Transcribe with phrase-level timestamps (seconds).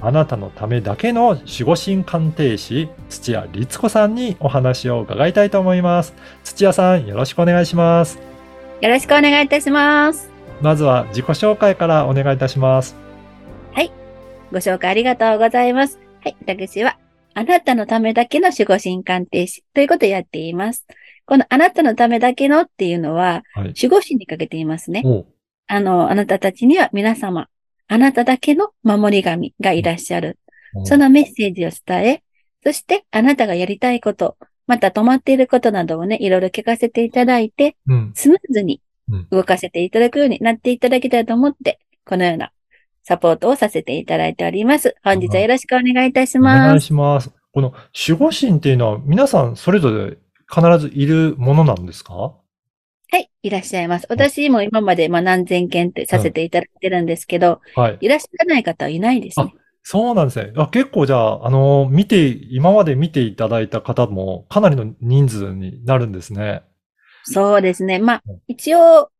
[0.00, 6.14] あなたのためだけの守護神鑑定士、土屋律子さんにお話を伺いたいと思います。
[6.44, 8.18] 土屋さん、よろしくお願いします。
[8.80, 10.30] よろしくお願いいたします。
[10.60, 13.08] まずは自己紹介からお願いいたします。
[14.50, 15.98] ご紹介ありがとうございます。
[16.22, 16.98] はい、私は、
[17.34, 20.86] あなたのためだけの守護神鑑定士ということをやっています。
[21.26, 23.74] このあなたのためだけのっていうのは、はい。
[23.76, 25.02] 守護神にかけていますね。
[25.04, 25.26] お
[25.66, 27.48] あの、あなたたちには皆様、
[27.88, 30.38] あなただけの守り神がいらっしゃる。
[30.84, 32.22] そのメッセージを伝え、
[32.62, 38.12] そしてあなたがやりたいこと、また止まっていることなどをね、いろいろ聞かせていただいて、うん。
[38.14, 42.52] スムーズにうん動かせていただくようになっていただきたいと思って、このような
[43.02, 44.94] サポートをさせていただいております。
[45.02, 46.86] 本日はよろしくお願いいたしお願います。
[46.86, 47.30] します。
[47.52, 47.72] この
[48.08, 50.18] 守護神っていうのは皆さんそれぞれ
[50.54, 52.34] 必ずいるものなんですか？
[53.10, 54.06] はい、いらっしゃいます。
[54.08, 57.98] 私も今までまあ何千件ってさせていただいてるんですけど、はい。
[58.00, 59.54] いらっしゃらない方はいないですね。
[59.82, 60.52] そうなんですね。
[60.56, 66.62] あ結構じゃあ、あの、見て、今まで見ていただいた方もかなりの人数になるんですね。
[67.24, 67.98] そうですね。
[67.98, 69.10] まあうん、一応、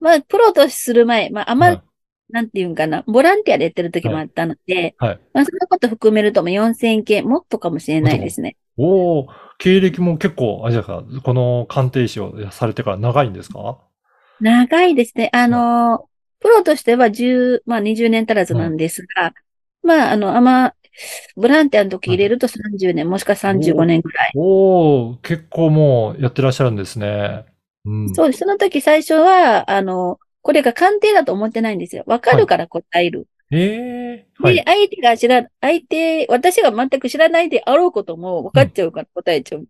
[0.00, 1.82] まあ、プロとする前、まあ、あんま、はい
[2.32, 5.20] なんていうんかな、ボランティアでやってる時もあったので、はい。
[5.34, 8.56] まあ、そんなこと含めるともう4000件もっとかもしれないですね。
[8.76, 9.26] おお、
[9.60, 13.78] 経歴も結構、あれですか、この鑑定士をされてから長いんですか？
[14.40, 15.30] 長いですね。
[15.32, 16.08] あの、
[16.40, 19.34] プロとしては10、まあ20年足らずなんですが、
[19.82, 20.74] まあ、あの、あんま、
[21.36, 24.32] ボランティアの時入れると30年、もしくは35年ぐらい。
[24.34, 27.44] おお、結構もうやってらっしゃるんですね。
[27.84, 28.14] うん。
[28.14, 28.40] そうです。
[28.40, 32.04] その時最初は、あの、これが鑑定だと思ってないんですよ。
[32.06, 33.26] わかるから答える。
[33.52, 34.64] ええはで、い。
[34.64, 39.66] 相手が知ら、相手、私が全く知らないであろうことも分かっちゃうから答えちゃう。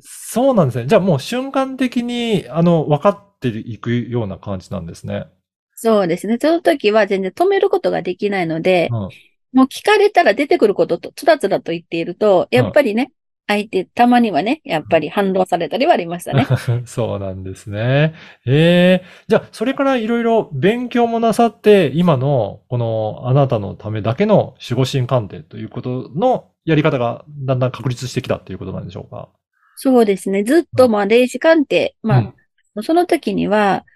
[0.00, 0.86] そうなんですね。
[0.86, 5.26] じゃあもう瞬間的に、あの、分かっていくような感じなんですね。
[5.74, 6.38] そうですね。
[6.40, 13.12] その時は全然止めることができないので、うんもう聞かれたら出てくることとつらつらと言っていると、やっぱりね、
[13.48, 16.46] 相手、たまにはね、やっぱり反論されたりはありましたね。
[16.84, 18.14] そうなんですね。
[18.44, 29.28] ええじゃあ、それからいろいろ勉強もなさって、今の、この、あなたのためだけの守護神鑑定ということのやり方がだんだん確立してきたっていうことなんでしょうか？
[29.76, 30.42] そうですね。
[30.42, 32.34] ずっとまあ、霊視鑑定、まあ、うん
[32.82, 33.86] その時には、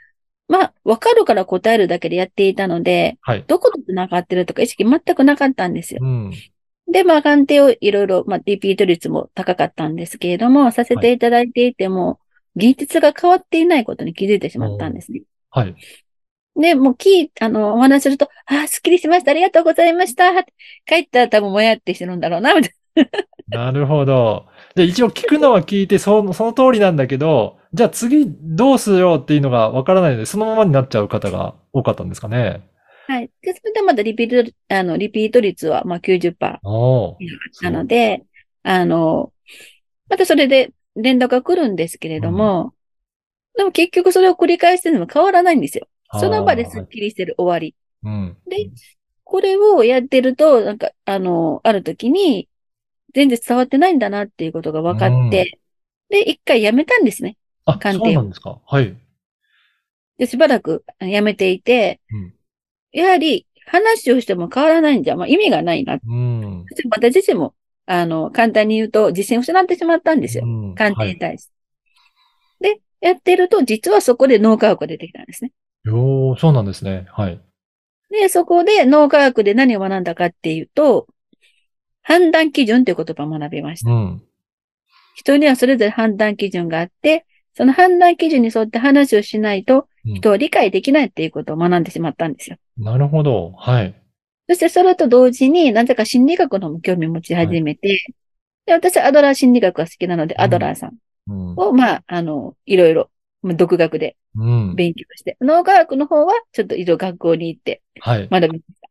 [0.48, 3.44] まあ、わかるから答えるだけでやっていたので、はい。
[3.46, 6.00] どこと繋がってるとか意識全くなかったんですよ。
[6.02, 6.32] うん。
[6.90, 12.18] で、まあ、鑑定をいろいろ、まあ、リピート率も高かったんですけれども、させていただいていても、
[12.56, 15.22] 現実が変わっていないことに気づいてしまったんですね。
[15.50, 15.74] はい。
[16.56, 19.30] で、もう聞い、あの、お話しすると、ああ、すっきりしました。
[19.30, 20.32] ありがとうございました。
[20.84, 22.72] 帰ったら多分もやってしてるんだろうな、みたい
[23.48, 24.46] なるほど。
[24.74, 32.68] で、一応聞くのは聞いて、その、その通りなんだけど、じゃあ次どうしようっていうのがわからないので、そのままになっちゃう方が多かったんですかね。
[33.10, 33.16] な。
[33.16, 33.30] はい。
[33.42, 38.24] で、それでまたリピート、あの、リピート率は、まあ90%おーなので、
[38.62, 39.32] あの、
[40.08, 42.74] またそれで連絡が来るんですけれども、
[43.56, 45.88] でも結局それを繰り返しても変わらないんですよ。
[46.18, 47.74] その場ですっきりしてる終わり。
[48.02, 48.36] うん。
[48.48, 48.70] で、
[49.24, 52.48] これをやってると、なんか、あの、ある時に、
[53.14, 55.60] 全然伝わってないんだなっていうことが分かって、
[56.08, 57.36] で、一回やめたんですね。
[57.64, 58.60] あ、鑑定をそうなんですか。
[58.66, 58.96] はい。
[60.18, 62.34] で、しばらくやめていて、うん
[62.92, 65.98] やはり話をしても変わらないんじゃ、まあ、意味がないな。
[66.04, 66.64] うん。
[66.70, 67.54] そして私自身も、
[67.86, 70.44] あの、簡単に言うと、自信を失ってしまったんですよ。
[70.44, 71.48] うん鑑定はいに対し
[72.60, 72.74] て。
[72.74, 75.52] で、やってると、実はそこで脳科学が出てきたんですね。
[75.84, 77.06] よー、そうなんですね。
[77.10, 77.40] はい。
[78.10, 81.06] で、そこで脳科学で何を学んだかっていうと、
[82.02, 83.90] 判断基準という言葉を学びました。
[83.90, 84.22] うん。
[85.14, 87.24] 人にはそれぞれ判断基準があって、
[87.54, 92.56] その判断基準に沿って話をしないと、うん人を理解できないっていうことを学んでしまったんですよ。
[92.76, 93.52] なるほど。
[93.52, 93.94] はい。
[94.48, 98.00] そしてそれと同時に、なぜか心理学のも興味を持ち始めて、
[98.66, 100.96] で私はアドラー心理学が好きなので、うんアドラーさん
[101.28, 101.56] うん。
[101.56, 103.10] を、まあ、あの、いろいろ、
[103.42, 104.76] まあ独学でうん。
[104.76, 108.28] 勉強して、脳科学の方は、ちょっと一度学校に行ってはい。
[108.30, 108.90] 学びました。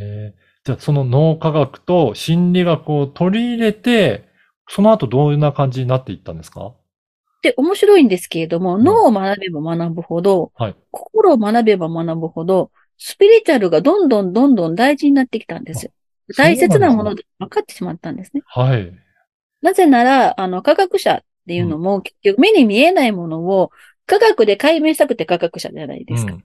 [0.00, 4.24] えーじゃあ、その脳科学と心理学を取り入れて、
[4.66, 6.72] その後どんな感じになっていったんですか？
[7.44, 15.92] で、面白いんですけれども、ん脳を学べば学ぶほど、はい心を学べば学ぶほど、スピリチュアルがどんどんどんどん大事になってきたんですよ。
[16.36, 18.42] 大切なもので分かってしまったんですね。
[18.46, 18.92] はい。
[19.60, 23.70] なぜなら、あの、科学者っていうのも、結局目に見えないものを
[24.06, 26.34] 科学で解明したくて科学者じゃないですか。
[26.34, 26.44] うん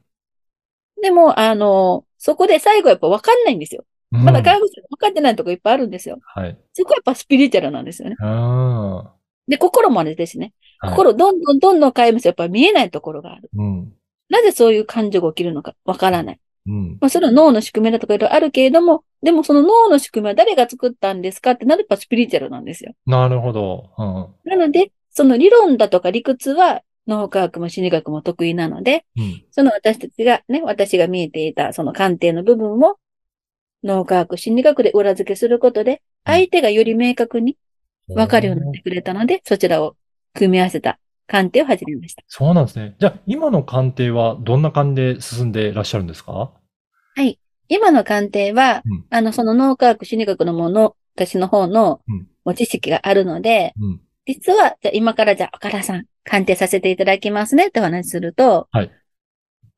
[1.01, 3.85] でも、あの、そこで最後やっぱ分かんないんですよ。
[4.11, 6.19] まだうん科学者分かってないとこいっぱいあるんですよ。
[6.35, 6.57] はい。
[6.73, 8.15] そこはやっぱスピリチュアルなんですよね。
[8.19, 9.13] あ
[9.49, 10.53] で、心もあれですね。
[10.79, 10.87] あ。
[10.87, 10.95] はい。
[10.95, 13.49] 心どんどんどんどん解明してやっぱ見えないところがある。
[13.53, 13.93] うん。
[14.29, 16.39] なぜそういう感情が起きるのか分からない。
[16.67, 16.97] うん。
[17.01, 22.93] まあ、それは脳の仕組みだとかいろいろあるけれども、でもその脳の仕組みは誰が作ったんですかってなるとやっぱスピリチュアルなんですよ。
[23.05, 23.89] なるほど。
[23.97, 24.49] うん。
[24.49, 29.43] なので、その理論だとか理屈は脳科学も心理学も得意なので、うん。
[29.51, 32.97] その私たちがね、私が見えていたその鑑定の部分を
[33.83, 37.57] 脳科学、心理学で裏付けすることで、相手がより明確に
[38.13, 39.95] 分かるようになってくれたので、そちらを
[40.33, 42.23] 組み合わせた鑑定を始めました。
[42.27, 42.95] そうなんですね。
[42.99, 46.51] じゃあ、今の鑑定はどんな感じで進んでいらっしゃるんですか？
[47.71, 54.01] 今の鑑定は、うんあの、その脳科学、心理学のもの、私の方のうんお知識があるので、うん。
[54.25, 58.91] 実は、じゃあ今からじゃあ岡田さん、鑑定させていただきますねってお話しすると、はい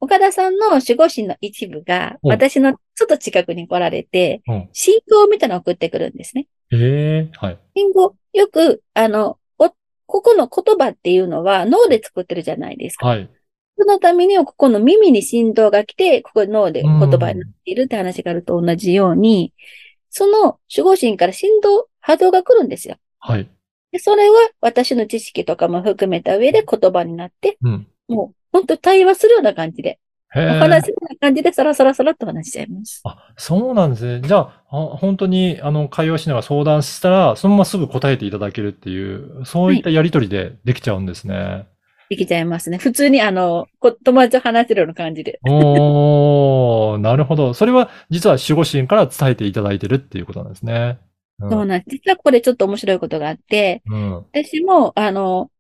[0.01, 4.69] 岡田さんの守護神の一部が、うん私のちょっと近くに来られて、うん。
[4.73, 6.47] 信号みたいなのを送ってくるんですね。
[6.71, 7.59] ええはい。
[7.75, 9.69] 信号、よく、あの、お
[10.05, 13.07] ここの言葉っていうのは脳で作ってるじゃないですか。
[13.07, 13.29] はい。
[13.77, 19.53] そのために、ここの耳に振動が来て、ここ脳で言葉になっているって話があると同じように、
[20.09, 22.97] その守護神から振動、波動が来るんですよ。
[23.19, 23.49] はい。
[23.91, 27.87] で、それは私の知識とかも含めた上で言葉になって、うん。
[28.07, 29.99] もう本当対話するような感じで。
[30.33, 33.01] お話するような感じでサラサラサラっと話しちゃいます。
[33.03, 34.25] あ、そうなんですね。
[34.25, 41.67] じゃあ、あ本当に、あの、会話しながら相談したら、そのまますぐ答えていただけるっていう、そういったやりとりでできちゃうんですね。
[42.09, 42.77] できちゃいますね。
[42.77, 45.39] 普通にあの、こ友達と話せるような感じで。
[45.49, 47.53] おー、なるほど。
[47.53, 50.99] それは、実は守護神から伝えていただいてるっていうことなんですね。
[51.39, 51.49] うん。
[51.49, 51.89] そうなんです。
[51.89, 54.15] 実はこれちょっと面白いことがあって、うん。
[54.33, 55.51] 私も、あの、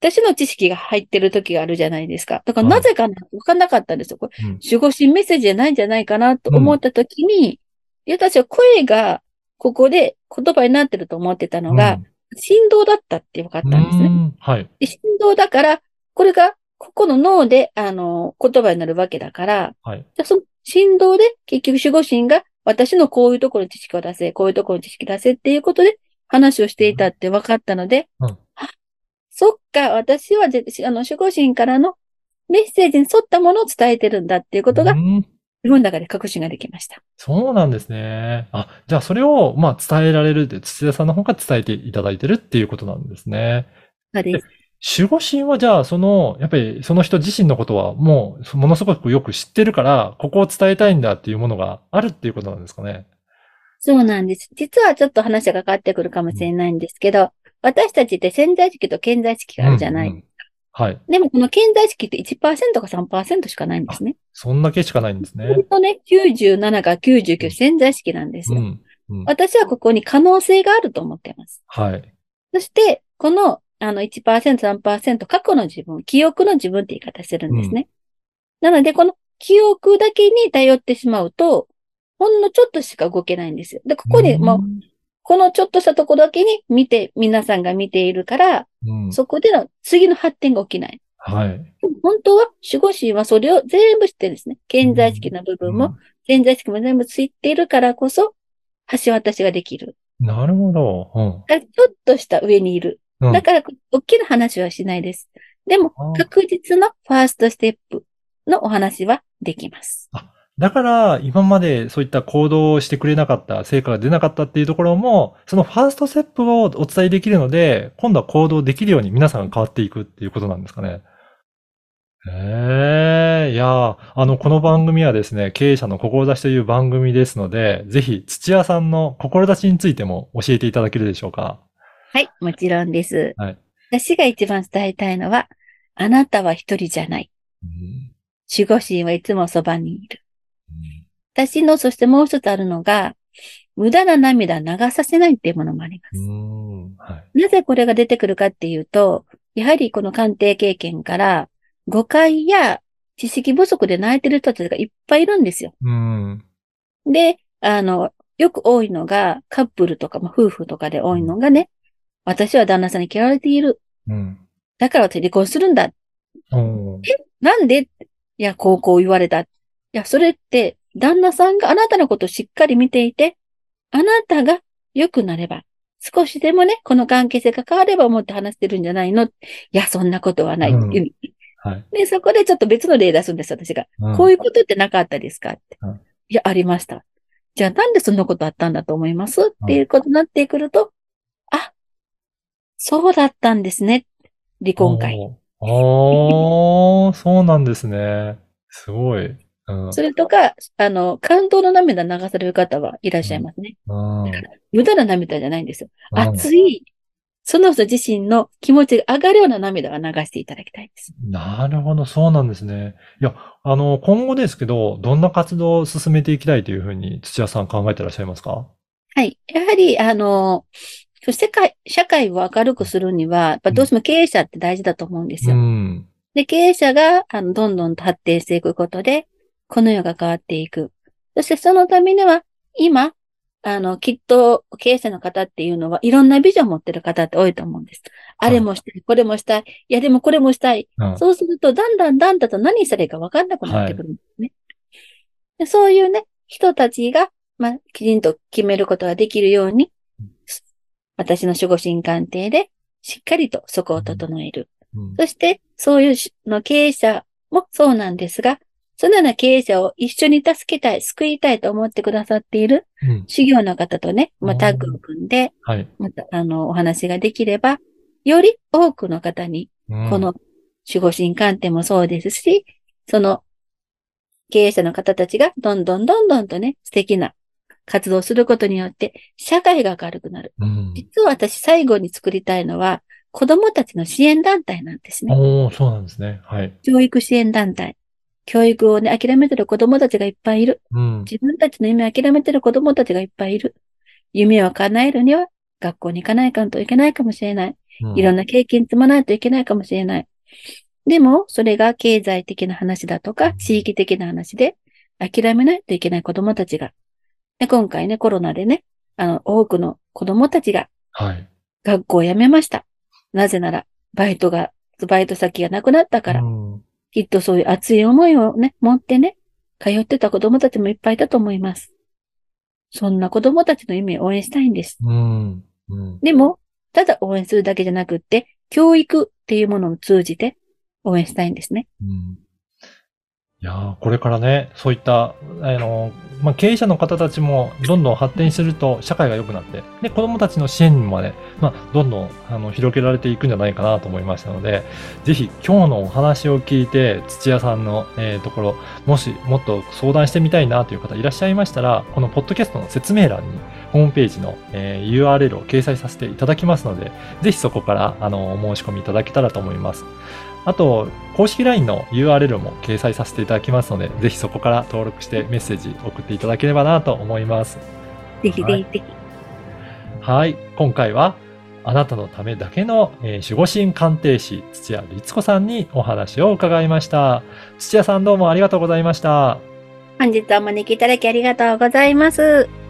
[0.00, 2.42] 私の知識が入ってる時があるじゃないですか。
[2.44, 4.18] だからはいなぜかな、わかんなかったんですよ。
[4.18, 7.58] これ、うん守護神メッセージじゃないんじゃないかなと思った時に、い
[8.06, 9.22] や私は声が
[9.58, 11.98] ここで言葉になってると思ってたのが、
[12.36, 14.06] 振動だったって分かっうん、たんですね。
[14.06, 14.70] うんはい。
[14.78, 15.80] で振動だから、
[16.14, 20.06] これが、ここの脳で、あの、言葉になるわけだから、はい。
[20.14, 28.68] じゃあその振動で結局守護神が私のこういうところに知識を出せ、こういうところに知識出せっていうことで話をしていたって分かったので、うんあ
[29.38, 31.94] そっか、私はぜあの守護神からの
[32.48, 35.26] メッセージに沿ったものを伝えてるんだっていうことが自うん
[35.64, 37.02] 分の中で確信ができました。
[37.18, 38.48] そうなんですね。
[38.52, 43.66] あ、じゃあそれを、まあ、伝えられるって、土田さんの方が伝えていただいてるっていうことなんですね。
[44.14, 44.46] そうです。
[44.98, 53.06] 守護神はじゃあ、その、やっぱりその人自身のことはもう、ものすごくよく知ってるから、ここを伝えたいんだっていうものがあるっていうことなんですかね。
[53.80, 54.48] そうなんです。
[54.54, 57.30] 実はちょっと話が変わってくるかもしれないんですけど、
[57.62, 60.08] 私たちって潜在意識と顕在意識があるじゃない。
[60.08, 60.24] うんうん
[60.78, 61.00] はい。
[61.08, 64.16] でもこの潜在意識って1%か3%しかないんですね。
[64.34, 65.64] そんだけしかないんですね本。
[65.70, 68.58] 当ね、97か99潜在意識なんですよ。
[68.58, 68.82] うん。
[69.08, 69.24] うん。
[69.24, 71.64] 私はここに可能性があると思っています。
[71.66, 72.14] はい。
[72.52, 77.88] そして、この、あの1%、3%過去の自分、記憶の自分って言い方してるんですね。
[78.60, 81.68] なので、この記憶だけに頼ってしまうと、
[82.18, 83.80] ほんのちょっとしか動けないんですよ。
[83.86, 84.60] で、ここにもう、
[85.28, 91.00] このちょっとしたところだけに見て、皆さんが見ているから、うん、そこでの次の発展が起きない。
[91.18, 91.74] はい。
[92.00, 94.58] 本当は守護神はそれを全部知ってるんですね。
[94.70, 95.96] 潜在意識の部分も、
[96.28, 98.36] 潜在意識も全部知っているからこそ、
[99.04, 99.96] 橋渡しができる。
[100.20, 100.26] うん。
[100.28, 101.10] なるほど。
[101.12, 101.44] うん。
[101.48, 103.00] ちょっとした上にいる。
[103.20, 105.28] うんだから、大きな話はしないです。
[105.66, 108.04] でも確実のファーストステップ
[108.46, 110.08] のお話はできます。
[110.58, 121.02] だから、今までそういった行動をしてくれなかった、成果が出なかったっていうところも、そのファーストステップをお伝えできるので、今度は行動できるように皆さんが変わっていくっていうことなんですかね。
[122.28, 131.60] ええいやー、あの、この番組はですね、経営者の志という番組ですので、ぜひ、土屋さんの志についても教えていただけるでしょうか。
[132.12, 133.34] はい、もちろんです。
[133.36, 133.58] はい
[133.88, 135.48] 私が一番伝えたいのは、
[135.94, 137.30] あなたは一人じゃない。
[137.62, 138.12] うん
[138.50, 140.25] 守護神はいつもそばにいる。
[140.70, 141.06] うん
[141.38, 143.14] 私の、そしてもう一つあるのが、
[143.76, 146.18] 無駄な涙流させないっていうものもあります。
[146.18, 147.42] うんはい。
[147.42, 151.50] なぜこれが出てくるかっていうと、やはりこの鑑定経験から、
[151.88, 152.80] 誤解や
[153.18, 155.74] 知識不足で泣いてる人たちがいっぱいいるんですよ。
[155.82, 156.42] うん。
[157.04, 161.68] で、あの、よく多いのが、カップルとか、まあ、夫婦とかで多いのがね、
[162.24, 163.82] 私は旦那さんに嫌われている。
[164.08, 164.38] うん。
[164.78, 165.92] だから私離婚するんだ。
[166.50, 167.02] おー
[167.42, 167.82] なんで？
[167.82, 169.44] いや、こうこう言われた。
[169.96, 173.38] いや、それって、旦那さんがあなたのことをしっかり見ていて、
[173.92, 174.60] あなたが
[174.92, 175.62] 良くなれば、
[176.00, 179.30] 少しでもね、この関係性が変われば思って話してるんじゃないのい
[179.72, 180.72] や、そんなことはない。
[180.72, 181.10] うん
[181.62, 181.84] はい。
[181.92, 183.86] で、そこでちょっと別の例出すんです、私が。
[183.98, 185.78] うんこういうことってなかったですかって。
[185.80, 187.06] うんいや、ありました。
[187.54, 189.40] じゃあなんでそんなことあったんだと思います？
[189.40, 190.92] っていうことになってくると、
[191.50, 191.72] あ、
[192.76, 194.04] そうだったんですね。
[194.60, 195.16] 離婚会。
[195.18, 197.06] おー。
[197.08, 198.38] おーそうなんですね。
[198.68, 199.36] すごい。
[199.68, 199.92] うん。
[199.92, 203.76] それとか、あの、感動の涙流される方はいらっしゃいますね。
[203.86, 204.32] うん
[204.72, 205.88] 無駄な涙じゃないんですよ。
[206.12, 206.84] うん熱い、
[207.44, 211.14] その人自身の気持ちが上がるような涙が流していただきたいです。
[211.24, 212.96] なるほど、そうなんですね。
[213.20, 218.66] いや、あの、今後ですけど、どんな活動を進めていきたいというふうに土屋さん考えてらっしゃいますか？
[219.14, 219.38] はい。
[219.46, 220.66] やはり、あの、
[221.22, 225.56] 世界、社会を明るくするには、やっぱどうしても経営者って大事だと思うんですうよ。
[225.56, 226.06] ん。
[226.34, 229.26] で、経営者が、あの、どんどんと発展していくことで、
[229.68, 230.92] この世が変わっていく。
[231.36, 232.44] そしてそのためには、
[232.78, 233.14] 今、
[233.62, 238.02] あの、きっと経営者の方っていうのは、いろんなビジョンを持ってる方って多いと思うんです。
[238.38, 240.88] あれもしたい、これもしたい、いやでもこれもしたい。
[240.98, 244.52] うんそうすると、だんだんだんだんと何したらいいか分かんなくなってくるんですね。
[245.58, 249.90] でそういうね、人たちが、まあ、きちんと決めることができるように、
[251.16, 252.70] 私の守護神鑑定で、
[253.02, 254.68] しっかりとそこを整える。
[254.94, 258.60] うんそして、そういうしの経営者もそうなんですが、
[258.96, 265.88] そのような経営者を一緒に助けたい、救いたいと思ってくださっているうん修行の方とね、まあ、うんタッグを組んで、はい。
[265.98, 267.78] また、あの、お話ができれば、
[268.24, 270.34] より多くの方に、うんこの
[270.88, 272.64] 守護神鑑定もそうですし、
[273.08, 273.42] その
[274.50, 277.34] 経営者の方たちがどんどんどんどんとね、素敵な
[277.84, 280.54] 活動をすることによって、社会が明るくなる。
[280.60, 280.92] うん。
[280.94, 285.34] 実は私最後に作りたいのは、子供たちの支援団体なんですね。
[285.36, 286.40] おー、そうなんですね。
[286.44, 286.72] はい。
[286.82, 287.96] 教育支援団体。
[288.46, 290.80] 教育をね、諦めてる子供たちがいっぱいいる。
[290.92, 291.18] うん。
[291.24, 293.74] 自分たちの夢を諦めてる子供たちがいっぱいいる。
[294.32, 295.48] 夢を叶えるには、
[295.80, 297.76] 学校に行かないかといけないかもしれない。
[298.14, 298.42] いろんな。
[298.42, 300.28] な経験積まないといけないかもしれない。
[301.06, 304.76] でも、それが経済的な話だとか、地域的な話で、
[305.18, 306.92] 諦めないといけない子供たちが。
[307.58, 308.84] で今回ね、コロナでね、
[309.16, 311.48] あの、多くの子供たちがはい。
[311.84, 312.84] 学校を辞めました。
[313.32, 314.72] なぜなら、バイトが、
[315.08, 316.55] バイト先がなくなったから、うん
[317.16, 319.38] きっとそういう熱い思いをね、持ってね、
[319.78, 321.94] 通ってた子供たちもいっぱいいたと思います。
[322.90, 324.98] そんな子供たちの夢を応援したいんです。
[325.02, 325.64] うん。
[325.88, 326.20] うん。
[326.20, 326.58] でも、
[326.92, 330.58] ただ応援するだけじゃなくって、教育っていうものを通じて
[331.04, 331.88] 応援したいんですね。
[332.02, 332.38] うん
[333.62, 344.82] いやこれからね、そういった、あの、まあ、経営者の方たちもどんどん発展すると社会が良くなって、で、子供たちの支援にまで、まあ、どんどん、あの、広げられていくんじゃないかなと思いましたので、
[345.24, 353.58] ぜひ今日のお話を聞いて、土屋さんの、えーところ、もしもっと相談してみたいなという方いらっしゃいましたら、このポッドキャストの説明欄に、
[353.92, 357.10] ホームページの、えー URL を掲載させていただきますので、
[357.40, 360.04] ぜひそこから、あの、お申し込みいただけたらと思います。
[360.66, 367.78] あと、公式 LINE の URL も掲載させていただきますので、ぜひそこから登録してメッセージ送っていただければなと思います。
[368.42, 369.02] ぜひぜひぜひ。
[370.20, 370.56] はい。
[370.76, 371.36] 今回は、
[371.84, 377.44] あなたのためだけの、えー守護神鑑定士、土屋律子さんにお話を伺いました。
[377.78, 379.58] 土屋さんどうもありがとうございました。
[380.18, 382.85] 本日お招きいただきありがとうございます。